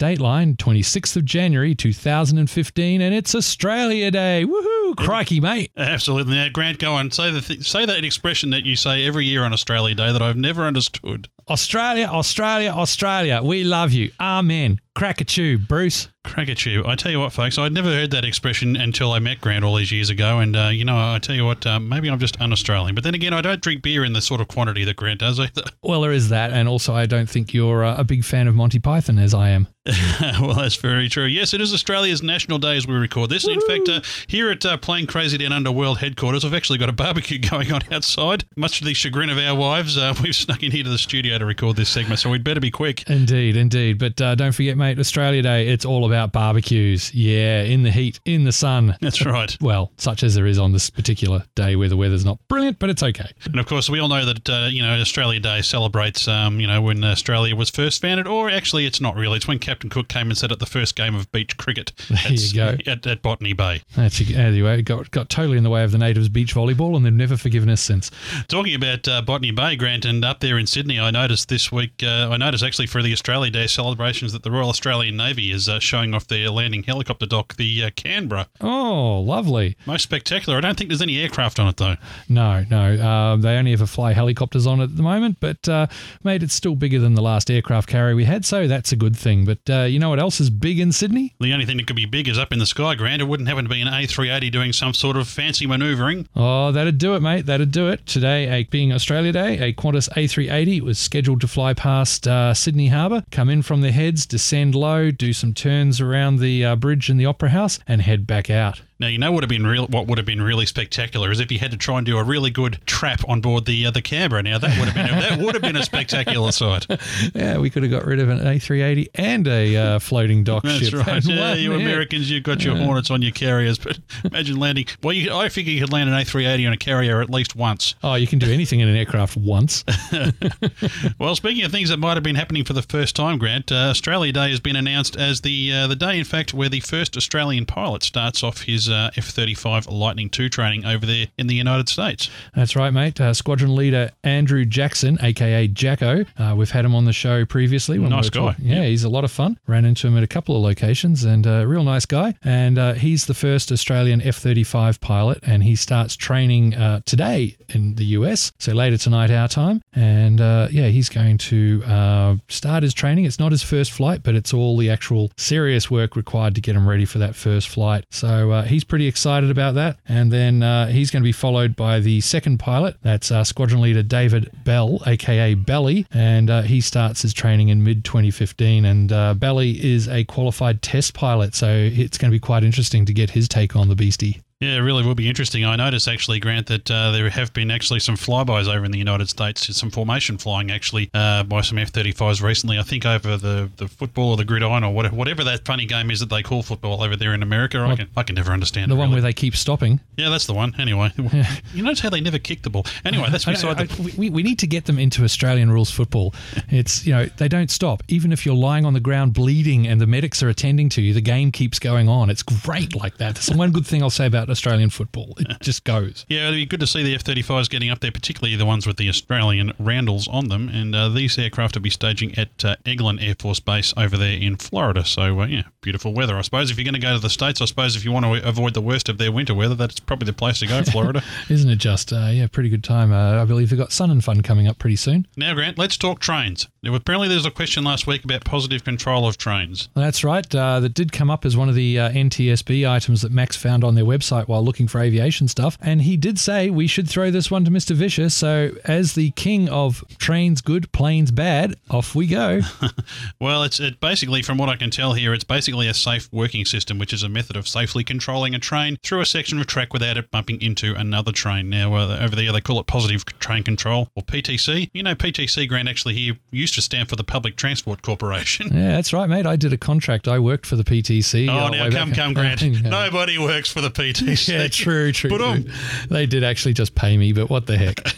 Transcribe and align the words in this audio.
Dateline, 0.00 0.56
26th 0.56 1.14
of 1.16 1.26
January 1.26 1.74
2015, 1.74 3.02
and 3.02 3.14
it's 3.14 3.34
Australia 3.34 4.10
Day. 4.10 4.46
Woohoo! 4.48 4.96
Crikey, 4.96 5.40
mate. 5.40 5.70
Absolutely. 5.76 6.36
Now, 6.36 6.48
Grant, 6.48 6.78
go 6.78 6.94
on. 6.94 7.10
Say 7.10 7.30
the 7.30 7.42
th- 7.42 7.68
say 7.68 7.84
that 7.84 8.02
expression 8.02 8.48
that 8.48 8.64
you 8.64 8.76
say 8.76 9.06
every 9.06 9.26
year 9.26 9.44
on 9.44 9.52
Australia 9.52 9.94
Day 9.94 10.10
that 10.10 10.22
I've 10.22 10.38
never 10.38 10.64
understood. 10.64 11.28
Australia, 11.50 12.06
Australia, 12.06 12.70
Australia. 12.70 13.42
We 13.44 13.62
love 13.62 13.92
you. 13.92 14.10
Amen. 14.18 14.80
Crack 14.94 15.20
a 15.20 15.24
chew, 15.24 15.58
Bruce. 15.58 16.08
Crack 16.30 16.48
at 16.48 16.64
you. 16.64 16.86
I 16.86 16.94
tell 16.94 17.10
you 17.10 17.18
what, 17.18 17.32
folks, 17.32 17.58
I'd 17.58 17.72
never 17.72 17.88
heard 17.88 18.12
that 18.12 18.24
expression 18.24 18.76
until 18.76 19.10
I 19.10 19.18
met 19.18 19.40
Grant 19.40 19.64
all 19.64 19.74
these 19.74 19.90
years 19.90 20.10
ago. 20.10 20.38
And, 20.38 20.54
uh, 20.54 20.68
you 20.68 20.84
know, 20.84 20.96
I 20.96 21.18
tell 21.18 21.34
you 21.34 21.44
what, 21.44 21.66
um, 21.66 21.88
maybe 21.88 22.08
I'm 22.08 22.20
just 22.20 22.40
un 22.40 22.52
Australian. 22.52 22.94
But 22.94 23.02
then 23.02 23.16
again, 23.16 23.34
I 23.34 23.40
don't 23.40 23.60
drink 23.60 23.82
beer 23.82 24.04
in 24.04 24.12
the 24.12 24.22
sort 24.22 24.40
of 24.40 24.46
quantity 24.46 24.84
that 24.84 24.94
Grant 24.94 25.18
does 25.20 25.40
either. 25.40 25.62
Well, 25.82 26.02
there 26.02 26.12
is 26.12 26.28
that. 26.28 26.52
And 26.52 26.68
also, 26.68 26.94
I 26.94 27.06
don't 27.06 27.28
think 27.28 27.52
you're 27.52 27.84
uh, 27.84 27.96
a 27.96 28.04
big 28.04 28.22
fan 28.22 28.46
of 28.46 28.54
Monty 28.54 28.78
Python 28.78 29.18
as 29.18 29.34
I 29.34 29.48
am. 29.48 29.66
well, 30.40 30.54
that's 30.54 30.76
very 30.76 31.08
true. 31.08 31.24
Yes, 31.24 31.54
it 31.54 31.60
is 31.60 31.72
Australia's 31.72 32.22
National 32.22 32.58
Day 32.58 32.76
as 32.76 32.86
we 32.86 32.94
record 32.94 33.30
this. 33.30 33.48
In 33.48 33.60
fact, 33.62 33.88
uh, 33.88 34.02
here 34.26 34.50
at 34.50 34.64
uh, 34.66 34.76
Plane 34.76 35.06
Crazy 35.06 35.38
Down 35.38 35.52
Under 35.52 35.72
World 35.72 35.98
Headquarters, 35.98 36.44
I've 36.44 36.52
actually 36.52 36.78
got 36.78 36.90
a 36.90 36.92
barbecue 36.92 37.38
going 37.50 37.72
on 37.72 37.80
outside. 37.90 38.44
Much 38.56 38.80
to 38.80 38.84
the 38.84 38.92
chagrin 38.92 39.30
of 39.30 39.38
our 39.38 39.54
wives, 39.54 39.96
uh, 39.96 40.14
we've 40.22 40.36
snuck 40.36 40.62
in 40.62 40.70
here 40.70 40.84
to 40.84 40.90
the 40.90 40.98
studio 40.98 41.38
to 41.38 41.46
record 41.46 41.76
this 41.76 41.88
segment, 41.88 42.20
so 42.20 42.28
we'd 42.28 42.44
better 42.44 42.60
be 42.60 42.70
quick. 42.70 43.08
Indeed, 43.08 43.56
indeed. 43.56 43.98
But 43.98 44.20
uh, 44.20 44.34
don't 44.34 44.52
forget, 44.52 44.76
mate, 44.76 44.98
Australia 44.98 45.40
Day, 45.40 45.68
it's 45.68 45.86
all 45.86 46.04
about 46.04 46.19
barbecues. 46.26 47.12
Yeah, 47.14 47.62
in 47.62 47.82
the 47.82 47.90
heat, 47.90 48.20
in 48.24 48.44
the 48.44 48.52
sun. 48.52 48.96
That's 49.00 49.24
right. 49.24 49.56
Well, 49.60 49.92
such 49.96 50.22
as 50.22 50.34
there 50.34 50.46
is 50.46 50.58
on 50.58 50.72
this 50.72 50.90
particular 50.90 51.44
day 51.54 51.76
where 51.76 51.88
the 51.88 51.96
weather's 51.96 52.24
not 52.24 52.38
brilliant, 52.48 52.78
but 52.78 52.90
it's 52.90 53.02
okay. 53.02 53.30
And 53.44 53.58
of 53.58 53.66
course, 53.66 53.88
we 53.88 53.98
all 53.98 54.08
know 54.08 54.24
that 54.24 54.48
uh, 54.48 54.68
you 54.70 54.82
know 54.82 55.00
Australia 55.00 55.40
Day 55.40 55.62
celebrates 55.62 56.28
um, 56.28 56.60
you 56.60 56.66
know 56.66 56.82
when 56.82 57.02
Australia 57.04 57.54
was 57.56 57.70
first 57.70 58.00
founded, 58.00 58.26
or 58.26 58.50
actually, 58.50 58.86
it's 58.86 59.00
not 59.00 59.16
really. 59.16 59.36
It's 59.36 59.48
when 59.48 59.58
Captain 59.58 59.90
Cook 59.90 60.08
came 60.08 60.28
and 60.28 60.38
set 60.38 60.52
up 60.52 60.58
the 60.58 60.66
first 60.66 60.96
game 60.96 61.14
of 61.14 61.30
beach 61.32 61.56
cricket. 61.56 61.92
There 62.20 62.32
you 62.32 62.54
go. 62.54 62.76
At, 62.86 63.06
at 63.06 63.22
Botany 63.22 63.54
Bay. 63.54 63.82
That's 63.96 64.20
anyway, 64.20 64.82
got 64.82 65.10
got 65.10 65.30
totally 65.30 65.56
in 65.56 65.64
the 65.64 65.70
way 65.70 65.84
of 65.84 65.92
the 65.92 65.98
natives' 65.98 66.28
beach 66.28 66.54
volleyball, 66.54 66.96
and 66.96 67.04
they've 67.04 67.12
never 67.12 67.36
forgiven 67.36 67.70
us 67.70 67.80
since. 67.80 68.10
Talking 68.48 68.74
about 68.74 69.08
uh, 69.08 69.22
Botany 69.22 69.52
Bay, 69.52 69.76
Grant, 69.76 70.04
and 70.04 70.24
up 70.24 70.40
there 70.40 70.58
in 70.58 70.66
Sydney, 70.66 71.00
I 71.00 71.10
noticed 71.10 71.48
this 71.48 71.72
week. 71.72 72.02
Uh, 72.02 72.28
I 72.30 72.36
noticed 72.36 72.62
actually 72.62 72.86
for 72.86 73.02
the 73.02 73.12
Australia 73.12 73.50
Day 73.50 73.66
celebrations 73.66 74.32
that 74.32 74.42
the 74.42 74.50
Royal 74.50 74.68
Australian 74.68 75.16
Navy 75.16 75.50
is 75.50 75.68
uh, 75.68 75.78
off 76.14 76.26
their 76.26 76.50
landing 76.50 76.82
helicopter 76.82 77.26
dock, 77.26 77.56
the 77.56 77.84
uh, 77.84 77.90
Canberra. 77.96 78.48
Oh, 78.60 79.20
lovely! 79.20 79.76
Most 79.86 80.02
spectacular. 80.02 80.58
I 80.58 80.60
don't 80.60 80.76
think 80.76 80.88
there's 80.88 81.02
any 81.02 81.18
aircraft 81.20 81.58
on 81.58 81.68
it 81.68 81.76
though. 81.76 81.96
No, 82.28 82.64
no. 82.70 83.00
Um, 83.00 83.40
they 83.40 83.56
only 83.56 83.72
ever 83.72 83.86
fly 83.86 84.12
helicopters 84.12 84.66
on 84.66 84.80
it 84.80 84.84
at 84.84 84.96
the 84.96 85.02
moment, 85.02 85.38
but 85.40 85.68
uh, 85.68 85.86
mate, 86.22 86.42
it's 86.42 86.54
still 86.54 86.74
bigger 86.74 86.98
than 86.98 87.14
the 87.14 87.22
last 87.22 87.50
aircraft 87.50 87.88
carrier 87.88 88.16
we 88.16 88.24
had, 88.24 88.44
so 88.44 88.66
that's 88.66 88.92
a 88.92 88.96
good 88.96 89.16
thing. 89.16 89.44
But 89.44 89.58
uh, 89.68 89.82
you 89.82 89.98
know 89.98 90.10
what 90.10 90.20
else 90.20 90.40
is 90.40 90.50
big 90.50 90.78
in 90.80 90.92
Sydney? 90.92 91.34
The 91.40 91.52
only 91.52 91.66
thing 91.66 91.76
that 91.76 91.86
could 91.86 91.96
be 91.96 92.06
big 92.06 92.28
is 92.28 92.38
up 92.38 92.52
in 92.52 92.58
the 92.58 92.66
sky, 92.66 92.94
Grant. 92.94 93.22
It 93.22 93.26
wouldn't 93.26 93.48
happen 93.48 93.64
to 93.64 93.70
be 93.70 93.80
an 93.80 93.88
A380 93.88 94.52
doing 94.52 94.72
some 94.72 94.94
sort 94.94 95.16
of 95.16 95.28
fancy 95.28 95.66
manoeuvring. 95.66 96.28
Oh, 96.36 96.72
that'd 96.72 96.98
do 96.98 97.14
it, 97.14 97.20
mate. 97.20 97.46
That'd 97.46 97.72
do 97.72 97.88
it. 97.88 98.06
Today, 98.06 98.48
a, 98.60 98.64
being 98.64 98.92
Australia 98.92 99.32
Day, 99.32 99.58
a 99.58 99.72
Qantas 99.72 100.08
A380 100.10 100.80
was 100.80 100.98
scheduled 100.98 101.40
to 101.40 101.48
fly 101.48 101.74
past 101.74 102.26
uh, 102.26 102.54
Sydney 102.54 102.88
Harbour, 102.88 103.24
come 103.30 103.48
in 103.48 103.62
from 103.62 103.80
the 103.80 103.92
heads, 103.92 104.26
descend 104.26 104.74
low, 104.74 105.10
do 105.10 105.32
some 105.32 105.54
turns 105.54 105.99
around 106.00 106.38
the 106.38 106.64
uh, 106.64 106.76
bridge 106.76 107.10
in 107.10 107.16
the 107.16 107.26
Opera 107.26 107.50
House, 107.50 107.78
and 107.86 108.02
head 108.02 108.26
back 108.26 108.50
out. 108.50 108.82
Now 109.00 109.06
you 109.08 109.18
know 109.18 109.32
what 109.32 109.36
would 109.36 109.44
have 109.44 109.48
been 109.48 109.66
real. 109.66 109.86
What 109.86 110.06
would 110.06 110.18
have 110.18 110.26
been 110.26 110.42
really 110.42 110.66
spectacular 110.66 111.30
is 111.30 111.40
if 111.40 111.50
you 111.50 111.58
had 111.58 111.70
to 111.70 111.76
try 111.76 111.96
and 111.96 112.06
do 112.06 112.18
a 112.18 112.22
really 112.22 112.50
good 112.50 112.78
trap 112.86 113.20
on 113.28 113.40
board 113.40 113.64
the 113.64 113.86
uh, 113.86 113.90
the 113.90 114.02
Canberra. 114.02 114.42
Now 114.42 114.58
that 114.58 114.78
would 114.78 114.88
have 114.88 114.94
been 114.94 115.06
a, 115.06 115.20
that 115.20 115.38
would 115.38 115.54
have 115.54 115.62
been 115.62 115.76
a 115.76 115.82
spectacular 115.82 116.52
sight. 116.52 116.86
Yeah, 117.34 117.58
we 117.58 117.70
could 117.70 117.82
have 117.82 117.90
got 117.92 118.04
rid 118.04 118.18
of 118.18 118.28
an 118.28 118.38
A380 118.38 119.08
and 119.14 119.46
a 119.46 119.76
uh, 119.76 119.98
floating 119.98 120.44
dock 120.44 120.62
That's 120.64 120.88
ship. 120.88 121.06
right. 121.06 121.24
Yeah, 121.30 121.50
one, 121.50 121.58
you 121.58 121.72
yeah. 121.72 121.80
Americans, 121.80 122.30
you've 122.30 122.42
got 122.42 122.62
your 122.64 122.76
Hornets 122.76 123.10
on 123.10 123.22
your 123.22 123.32
carriers, 123.32 123.78
but 123.78 123.98
imagine 124.24 124.58
landing. 124.58 124.86
Well, 125.02 125.12
you, 125.12 125.32
I 125.32 125.48
figure 125.48 125.72
you 125.72 125.80
could 125.80 125.92
land 125.92 126.10
an 126.10 126.16
A380 126.16 126.66
on 126.66 126.72
a 126.72 126.76
carrier 126.76 127.20
at 127.20 127.30
least 127.30 127.56
once. 127.56 127.94
Oh, 128.02 128.14
you 128.14 128.26
can 128.26 128.38
do 128.38 128.50
anything 128.52 128.80
in 128.80 128.88
an 128.88 128.96
aircraft 128.96 129.36
once. 129.36 129.84
Well, 131.18 131.34
speaking 131.36 131.64
of 131.64 131.70
things 131.70 131.90
that 131.90 131.98
might 131.98 132.14
have 132.14 132.22
been 132.22 132.36
happening 132.36 132.64
for 132.64 132.72
the 132.72 132.82
first 132.82 133.14
time, 133.14 133.38
Grant, 133.38 133.70
uh, 133.70 133.74
Australia 133.90 134.32
Day 134.32 134.50
has 134.50 134.60
been 134.60 134.76
announced 134.76 135.16
as 135.16 135.42
the 135.42 135.72
uh, 135.72 135.86
the 135.86 135.96
day, 135.96 136.18
in 136.18 136.24
fact, 136.24 136.54
where 136.54 136.68
the 136.68 136.80
first 136.80 137.16
Australian 137.16 137.66
pilot 137.66 138.02
starts 138.02 138.42
off 138.42 138.62
his 138.62 138.88
uh, 138.90 139.10
F-35 139.16 139.90
Lightning 139.90 140.30
II 140.38 140.48
training 140.48 140.84
over 140.84 141.06
there 141.06 141.26
in 141.38 141.46
the 141.46 141.54
United 141.54 141.88
States. 141.88 142.30
That's 142.54 142.76
right, 142.76 142.90
mate. 142.92 143.20
Uh, 143.20 143.32
Squadron 143.34 143.74
leader 143.74 144.10
Andrew 144.24 144.64
Jackson, 144.64 145.18
aka 145.22 145.66
Jacko. 145.68 146.24
Uh, 146.38 146.54
we've 146.56 146.70
had 146.70 146.84
him 146.84 146.94
on 146.94 147.04
the 147.04 147.12
show 147.12 147.44
previously. 147.44 147.98
when 147.98 148.10
we 148.10 148.16
Nice 148.16 148.26
were 148.26 148.30
guy. 148.30 148.40
talking- 148.52 148.66
Yeah, 148.66 148.82
Yeah. 148.82 148.88
he's 148.88 149.04
a 149.04 149.08
lot 149.08 149.24
of 149.24 149.30
fun. 149.30 149.58
Ran 149.66 149.84
into 149.84 150.06
him 150.06 150.16
at 150.16 150.22
a 150.22 150.26
couple 150.26 150.56
of 150.56 150.62
locations 150.62 151.24
and 151.24 151.46
a 151.46 151.66
real 151.66 151.84
nice 151.84 152.06
guy. 152.06 152.34
And 152.42 152.78
uh, 152.78 152.94
he's 152.94 153.26
the 153.26 153.34
first 153.34 153.70
Australian 153.72 154.20
F 154.22 154.36
35 154.36 155.00
pilot, 155.00 155.38
and 155.42 155.62
he 155.62 155.76
starts 155.76 156.16
training 156.16 156.74
uh, 156.74 157.00
today 157.04 157.56
in 157.68 157.94
the 157.96 158.04
US. 158.18 158.52
So 158.58 158.72
later 158.72 158.96
tonight, 158.96 159.30
our 159.30 159.48
time. 159.48 159.82
And 159.94 160.40
uh, 160.40 160.68
yeah, 160.70 160.88
he's 160.88 161.08
going 161.08 161.38
to 161.38 161.82
uh, 161.86 162.36
start 162.48 162.82
his 162.82 162.94
training. 162.94 163.24
It's 163.24 163.38
not 163.38 163.52
his 163.52 163.62
first 163.62 163.92
flight, 163.92 164.22
but 164.22 164.34
it's 164.34 164.52
all 164.54 164.76
the 164.76 164.90
actual 164.90 165.30
serious 165.36 165.90
work 165.90 166.16
required 166.16 166.54
to 166.54 166.60
get 166.60 166.76
him 166.76 166.88
ready 166.88 167.04
for 167.04 167.18
that 167.18 167.34
first 167.34 167.68
flight. 167.68 168.04
So 168.10 168.50
uh, 168.50 168.62
he's 168.80 168.84
pretty 168.86 169.06
excited 169.06 169.50
about 169.50 169.74
that. 169.74 169.98
And 170.08 170.32
then 170.32 170.62
uh, 170.62 170.86
he's 170.86 171.10
going 171.10 171.22
to 171.22 171.28
be 171.28 171.32
followed 171.32 171.76
by 171.76 172.00
the 172.00 172.22
second 172.22 172.58
pilot. 172.58 172.96
That's 173.02 173.30
uh, 173.30 173.44
Squadron 173.44 173.82
Leader 173.82 174.02
David 174.02 174.50
Bell, 174.64 175.02
aka 175.06 175.52
Belly. 175.54 176.06
And 176.10 176.48
uh, 176.48 176.62
he 176.62 176.80
starts 176.80 177.20
his 177.20 177.34
training 177.34 177.68
in 177.68 177.84
mid 177.84 178.06
2015. 178.06 178.86
And 178.86 179.12
uh, 179.12 179.34
Belly 179.34 179.72
is 179.84 180.08
a 180.08 180.24
qualified 180.24 180.80
test 180.80 181.12
pilot. 181.12 181.54
So 181.54 181.68
it's 181.70 182.16
going 182.16 182.30
to 182.30 182.34
be 182.34 182.40
quite 182.40 182.64
interesting 182.64 183.04
to 183.04 183.12
get 183.12 183.30
his 183.30 183.48
take 183.48 183.76
on 183.76 183.88
the 183.88 183.96
beastie. 183.96 184.40
Yeah, 184.60 184.74
it 184.76 184.80
really 184.80 185.02
will 185.02 185.14
be 185.14 185.26
interesting. 185.26 185.64
I 185.64 185.74
noticed 185.76 186.06
actually, 186.06 186.38
Grant, 186.38 186.66
that 186.66 186.90
uh, 186.90 187.12
there 187.12 187.30
have 187.30 187.50
been 187.54 187.70
actually 187.70 187.98
some 188.00 188.14
flybys 188.16 188.68
over 188.68 188.84
in 188.84 188.90
the 188.90 188.98
United 188.98 189.30
States, 189.30 189.74
some 189.74 189.90
formation 189.90 190.36
flying 190.36 190.70
actually 190.70 191.08
uh, 191.14 191.44
by 191.44 191.62
some 191.62 191.78
F-35s 191.78 192.42
recently. 192.42 192.78
I 192.78 192.82
think 192.82 193.06
over 193.06 193.38
the, 193.38 193.70
the 193.78 193.88
football 193.88 194.32
or 194.32 194.36
the 194.36 194.44
gridiron 194.44 194.84
or 194.84 194.92
whatever, 194.92 195.16
whatever 195.16 195.44
that 195.44 195.64
funny 195.64 195.86
game 195.86 196.10
is 196.10 196.20
that 196.20 196.28
they 196.28 196.42
call 196.42 196.62
football 196.62 197.02
over 197.02 197.16
there 197.16 197.32
in 197.32 197.42
America. 197.42 197.80
I 197.80 197.96
can 197.96 198.08
I 198.14 198.22
can 198.22 198.34
never 198.34 198.52
understand 198.52 198.90
The 198.90 198.96
it, 198.96 198.98
one 198.98 199.08
really. 199.08 199.22
where 199.22 199.22
they 199.22 199.32
keep 199.32 199.56
stopping. 199.56 199.98
Yeah, 200.18 200.28
that's 200.28 200.44
the 200.46 200.52
one. 200.52 200.74
Anyway, 200.78 201.10
you 201.72 201.82
notice 201.82 202.00
how 202.00 202.10
they 202.10 202.20
never 202.20 202.38
kick 202.38 202.60
the 202.60 202.68
ball. 202.68 202.84
Anyway, 203.06 203.28
that's 203.30 203.46
beside 203.46 203.78
don't- 203.78 203.88
the. 203.88 204.14
We, 204.18 204.28
we 204.28 204.42
need 204.42 204.58
to 204.58 204.66
get 204.66 204.84
them 204.84 204.98
into 204.98 205.24
Australian 205.24 205.72
rules 205.72 205.90
football. 205.90 206.34
It's, 206.72 207.04
you 207.04 207.12
know, 207.12 207.24
they 207.36 207.48
don't 207.48 207.70
stop. 207.70 208.02
Even 208.08 208.30
if 208.32 208.46
you're 208.46 208.54
lying 208.54 208.84
on 208.84 208.92
the 208.92 209.00
ground 209.00 209.32
bleeding 209.34 209.88
and 209.88 210.00
the 210.00 210.06
medics 210.06 210.40
are 210.42 210.48
attending 210.48 210.88
to 210.90 211.02
you, 211.02 211.12
the 211.12 211.20
game 211.20 211.50
keeps 211.50 211.78
going 211.80 212.08
on. 212.08 212.30
It's 212.30 212.42
great 212.44 212.94
like 212.94 213.16
that. 213.16 213.34
That's 213.34 213.46
the 213.46 213.56
one 213.56 213.72
good 213.72 213.86
thing 213.86 214.02
I'll 214.02 214.10
say 214.10 214.26
about 214.26 214.46
Australian 214.50 214.90
football. 214.90 215.34
It 215.38 215.60
just 215.60 215.84
goes. 215.84 216.26
Yeah, 216.28 216.48
it'd 216.48 216.54
be 216.54 216.66
good 216.66 216.80
to 216.80 216.86
see 216.86 217.02
the 217.02 217.14
F 217.14 217.24
35s 217.24 217.68
getting 217.70 217.90
up 217.90 218.00
there, 218.00 218.12
particularly 218.12 218.56
the 218.56 218.66
ones 218.66 218.86
with 218.86 218.96
the 218.96 219.08
Australian 219.08 219.72
roundels 219.78 220.28
on 220.28 220.48
them. 220.48 220.68
And 220.68 220.94
uh, 220.94 221.08
these 221.08 221.38
aircraft 221.38 221.74
will 221.76 221.82
be 221.82 221.90
staging 221.90 222.36
at 222.38 222.64
uh, 222.64 222.76
Eglin 222.84 223.22
Air 223.22 223.34
Force 223.38 223.60
Base 223.60 223.94
over 223.96 224.16
there 224.16 224.36
in 224.36 224.56
Florida. 224.56 225.04
So, 225.04 225.40
uh, 225.40 225.46
yeah, 225.46 225.62
beautiful 225.80 226.12
weather. 226.14 226.36
I 226.36 226.42
suppose 226.42 226.70
if 226.70 226.76
you're 226.78 226.84
going 226.84 226.94
to 226.94 227.00
go 227.00 227.12
to 227.14 227.18
the 227.20 227.30
States, 227.30 227.60
I 227.60 227.64
suppose 227.66 227.96
if 227.96 228.04
you 228.04 228.12
want 228.12 228.26
to 228.26 228.46
avoid 228.48 228.74
the 228.74 228.80
worst 228.80 229.08
of 229.08 229.18
their 229.18 229.32
winter 229.32 229.54
weather, 229.54 229.74
that's 229.74 230.00
probably 230.00 230.26
the 230.26 230.32
place 230.32 230.58
to 230.60 230.66
go, 230.66 230.82
Florida. 230.90 231.22
Isn't 231.48 231.70
it 231.70 231.76
just? 231.76 232.12
Uh, 232.12 232.28
yeah, 232.32 232.46
pretty 232.46 232.68
good 232.68 232.84
time. 232.84 233.12
Uh, 233.12 233.40
I 233.42 233.44
believe 233.44 233.70
they've 233.70 233.78
got 233.78 233.92
Sun 233.92 234.10
and 234.10 234.22
Fun 234.24 234.42
coming 234.42 234.66
up 234.66 234.78
pretty 234.78 234.96
soon. 234.96 235.26
now, 235.36 235.54
Grant, 235.54 235.78
let's 235.78 235.96
talk 235.96 236.20
trains. 236.20 236.68
Now, 236.82 236.94
apparently, 236.94 237.28
there 237.28 237.36
was 237.36 237.44
a 237.44 237.50
question 237.50 237.84
last 237.84 238.06
week 238.06 238.24
about 238.24 238.44
positive 238.44 238.84
control 238.84 239.28
of 239.28 239.36
trains. 239.36 239.90
That's 239.94 240.24
right. 240.24 240.54
Uh, 240.54 240.80
that 240.80 240.94
did 240.94 241.12
come 241.12 241.30
up 241.30 241.44
as 241.44 241.54
one 241.54 241.68
of 241.68 241.74
the 241.74 241.98
uh, 241.98 242.10
NTSB 242.10 242.90
items 242.90 243.20
that 243.20 243.30
Max 243.30 243.54
found 243.54 243.84
on 243.84 243.96
their 243.96 244.04
website 244.04 244.48
while 244.48 244.64
looking 244.64 244.88
for 244.88 244.98
aviation 244.98 245.46
stuff. 245.46 245.76
And 245.82 246.00
he 246.00 246.16
did 246.16 246.38
say 246.38 246.70
we 246.70 246.86
should 246.86 247.06
throw 247.06 247.30
this 247.30 247.50
one 247.50 247.66
to 247.66 247.70
Mr. 247.70 247.94
Vicious. 247.94 248.34
So, 248.34 248.70
as 248.84 249.14
the 249.14 249.30
king 249.32 249.68
of 249.68 250.02
trains 250.16 250.62
good, 250.62 250.90
planes 250.92 251.30
bad, 251.30 251.74
off 251.90 252.14
we 252.14 252.26
go. 252.26 252.60
Well, 253.40 253.62
it's 253.62 253.80
it 253.80 254.00
basically, 254.00 254.42
from 254.42 254.58
what 254.58 254.68
I 254.68 254.76
can 254.76 254.90
tell 254.90 255.14
here, 255.14 255.32
it's 255.32 255.44
basically 255.44 255.88
a 255.88 255.94
safe 255.94 256.28
working 256.32 256.64
system, 256.64 256.98
which 256.98 257.12
is 257.12 257.22
a 257.22 257.28
method 257.28 257.56
of 257.56 257.66
safely 257.66 258.04
controlling 258.04 258.54
a 258.54 258.58
train 258.58 258.98
through 259.02 259.20
a 259.20 259.26
section 259.26 259.58
of 259.58 259.66
track 259.66 259.92
without 259.92 260.16
it 260.16 260.30
bumping 260.30 260.60
into 260.60 260.94
another 260.94 261.32
train. 261.32 261.70
Now, 261.70 261.94
uh, 261.94 262.18
over 262.20 262.36
there, 262.36 262.52
they 262.52 262.60
call 262.60 262.78
it 262.80 262.86
positive 262.86 263.24
train 263.38 263.62
control 263.62 264.08
or 264.14 264.22
PTC. 264.22 264.90
You 264.92 265.02
know, 265.02 265.14
PTC, 265.14 265.68
Grant, 265.68 265.88
actually 265.88 266.14
here 266.14 266.36
used 266.50 266.69
to 266.74 266.82
stand 266.82 267.08
for 267.08 267.16
the 267.16 267.24
Public 267.24 267.56
Transport 267.56 268.02
Corporation. 268.02 268.68
Yeah, 268.80 268.92
that's 268.92 269.12
right, 269.12 269.28
mate. 269.28 269.46
I 269.46 269.56
did 269.56 269.72
a 269.72 269.76
contract. 269.76 270.26
I 270.28 270.38
worked 270.38 270.64
for 270.64 270.76
the 270.76 270.84
PTC. 270.84 271.48
Oh, 271.48 271.66
uh, 271.66 271.70
now 271.70 271.90
come, 271.90 272.10
back- 272.10 272.16
come, 272.18 272.32
Grant. 272.34 272.62
Nobody 272.82 273.36
works 273.36 273.70
for 273.70 273.80
the 273.80 273.90
PTC. 273.90 274.48
Yeah, 274.60 274.68
true, 274.68 275.12
true. 275.12 275.28
But, 275.30 275.40
um. 275.42 275.64
They 276.08 276.26
did 276.26 276.42
actually 276.44 276.74
just 276.74 276.94
pay 276.94 277.16
me, 277.16 277.32
but 277.32 277.50
what 277.50 277.66
the 277.66 277.76
heck? 277.76 278.08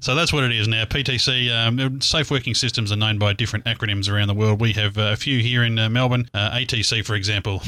So 0.00 0.14
that's 0.14 0.32
what 0.32 0.44
it 0.44 0.52
is 0.52 0.68
now. 0.68 0.84
PTC, 0.84 1.50
um, 1.54 2.00
safe 2.00 2.30
working 2.30 2.54
systems 2.54 2.90
are 2.92 2.96
known 2.96 3.18
by 3.18 3.32
different 3.34 3.64
acronyms 3.66 4.10
around 4.10 4.28
the 4.28 4.34
world. 4.34 4.60
We 4.60 4.72
have 4.74 4.96
uh, 4.96 5.10
a 5.12 5.16
few 5.16 5.40
here 5.40 5.62
in 5.64 5.78
uh, 5.78 5.88
Melbourne. 5.90 6.28
Uh, 6.32 6.50
ATC, 6.52 7.04
for 7.04 7.14
example. 7.14 7.60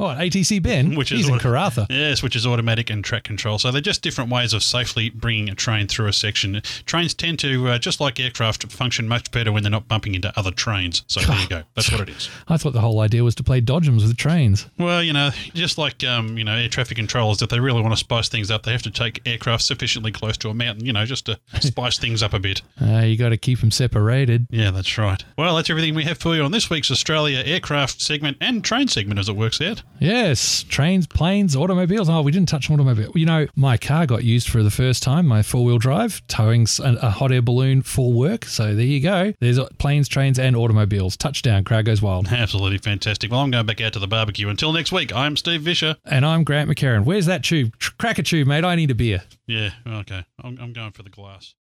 oh, 0.00 0.04
ATC 0.06 0.62
Ben, 0.62 0.94
Which 0.96 1.12
is 1.12 1.28
in 1.28 1.36
Karratha. 1.38 1.86
Yes, 1.90 2.22
which 2.22 2.34
is 2.36 2.46
automatic 2.46 2.90
and 2.90 3.04
track 3.04 3.24
control. 3.24 3.58
So 3.58 3.70
they're 3.70 3.80
just 3.80 4.02
different 4.02 4.30
ways 4.30 4.52
of 4.52 4.62
safely 4.62 5.10
bringing 5.10 5.48
a 5.48 5.54
train 5.54 5.86
through 5.86 6.08
a 6.08 6.12
section. 6.12 6.60
Trains 6.86 7.14
tend 7.14 7.38
to, 7.40 7.68
uh, 7.68 7.78
just 7.78 8.00
like 8.00 8.18
aircraft, 8.18 8.70
function 8.72 9.06
much 9.08 9.30
better 9.30 9.52
when 9.58 9.64
they're 9.64 9.72
not 9.72 9.88
bumping 9.88 10.14
into 10.14 10.32
other 10.38 10.52
trains. 10.52 11.02
So 11.08 11.20
there 11.20 11.36
you 11.40 11.48
go. 11.48 11.62
That's 11.74 11.90
what 11.90 12.00
it 12.02 12.10
is. 12.10 12.30
I 12.46 12.56
thought 12.56 12.74
the 12.74 12.80
whole 12.80 13.00
idea 13.00 13.24
was 13.24 13.34
to 13.34 13.42
play 13.42 13.60
dodgems 13.60 14.06
with 14.06 14.16
trains. 14.16 14.68
Well, 14.78 15.02
you 15.02 15.12
know, 15.12 15.30
just 15.52 15.78
like 15.78 16.04
um, 16.04 16.38
you 16.38 16.44
know, 16.44 16.54
air 16.54 16.68
traffic 16.68 16.96
controllers, 16.96 17.42
if 17.42 17.48
they 17.48 17.58
really 17.58 17.82
want 17.82 17.92
to 17.92 17.98
spice 17.98 18.28
things 18.28 18.52
up, 18.52 18.62
they 18.62 18.70
have 18.70 18.82
to 18.82 18.90
take 18.92 19.20
aircraft 19.26 19.64
sufficiently 19.64 20.12
close 20.12 20.36
to 20.38 20.48
a 20.48 20.54
mountain, 20.54 20.86
you 20.86 20.92
know, 20.92 21.04
just 21.04 21.26
to 21.26 21.40
spice 21.60 21.98
things 21.98 22.22
up 22.22 22.32
a 22.34 22.38
bit. 22.38 22.62
Uh, 22.80 23.00
you 23.00 23.16
got 23.16 23.30
to 23.30 23.36
keep 23.36 23.58
them 23.58 23.72
separated. 23.72 24.46
Yeah, 24.50 24.70
that's 24.70 24.96
right. 24.96 25.24
Well, 25.36 25.56
that's 25.56 25.70
everything 25.70 25.96
we 25.96 26.04
have 26.04 26.18
for 26.18 26.36
you 26.36 26.44
on 26.44 26.52
this 26.52 26.70
week's 26.70 26.92
Australia 26.92 27.42
aircraft 27.44 28.00
segment 28.00 28.36
and 28.40 28.62
train 28.64 28.86
segment, 28.86 29.18
as 29.18 29.28
it 29.28 29.34
works 29.34 29.60
out. 29.60 29.82
Yes, 29.98 30.62
trains, 30.68 31.08
planes, 31.08 31.56
automobiles. 31.56 32.08
Oh, 32.08 32.22
we 32.22 32.30
didn't 32.30 32.48
touch 32.48 32.70
on 32.70 32.78
automobile. 32.78 33.10
You 33.16 33.26
know, 33.26 33.48
my 33.56 33.76
car 33.76 34.06
got 34.06 34.22
used 34.22 34.48
for 34.48 34.62
the 34.62 34.70
first 34.70 35.02
time, 35.02 35.26
my 35.26 35.42
four 35.42 35.64
wheel 35.64 35.78
drive, 35.78 36.22
towing 36.28 36.66
a 36.80 37.10
hot 37.10 37.32
air 37.32 37.42
balloon 37.42 37.82
for 37.82 38.12
work. 38.12 38.44
So 38.44 38.74
there 38.74 38.84
you 38.84 39.00
go. 39.00 39.32
There's 39.54 39.66
planes, 39.78 40.08
trains, 40.08 40.38
and 40.38 40.54
automobiles. 40.54 41.16
Touchdown. 41.16 41.64
Crowd 41.64 41.86
goes 41.86 42.02
wild. 42.02 42.28
Absolutely 42.30 42.76
fantastic. 42.76 43.30
Well, 43.30 43.40
I'm 43.40 43.50
going 43.50 43.64
back 43.64 43.80
out 43.80 43.94
to 43.94 43.98
the 43.98 44.06
barbecue. 44.06 44.50
Until 44.50 44.74
next 44.74 44.92
week, 44.92 45.10
I'm 45.14 45.36
Steve 45.36 45.62
Visscher. 45.62 45.96
And 46.04 46.26
I'm 46.26 46.44
Grant 46.44 46.68
McHerron. 46.68 47.04
Where's 47.06 47.24
that 47.26 47.42
tube? 47.42 47.74
Tr- 47.78 47.92
Crack 47.98 48.18
a 48.18 48.22
tube, 48.22 48.46
mate. 48.46 48.62
I 48.62 48.74
need 48.74 48.90
a 48.90 48.94
beer. 48.94 49.22
Yeah, 49.46 49.70
okay. 49.86 50.26
I'm, 50.44 50.58
I'm 50.60 50.74
going 50.74 50.90
for 50.92 51.02
the 51.02 51.08
glass. 51.08 51.54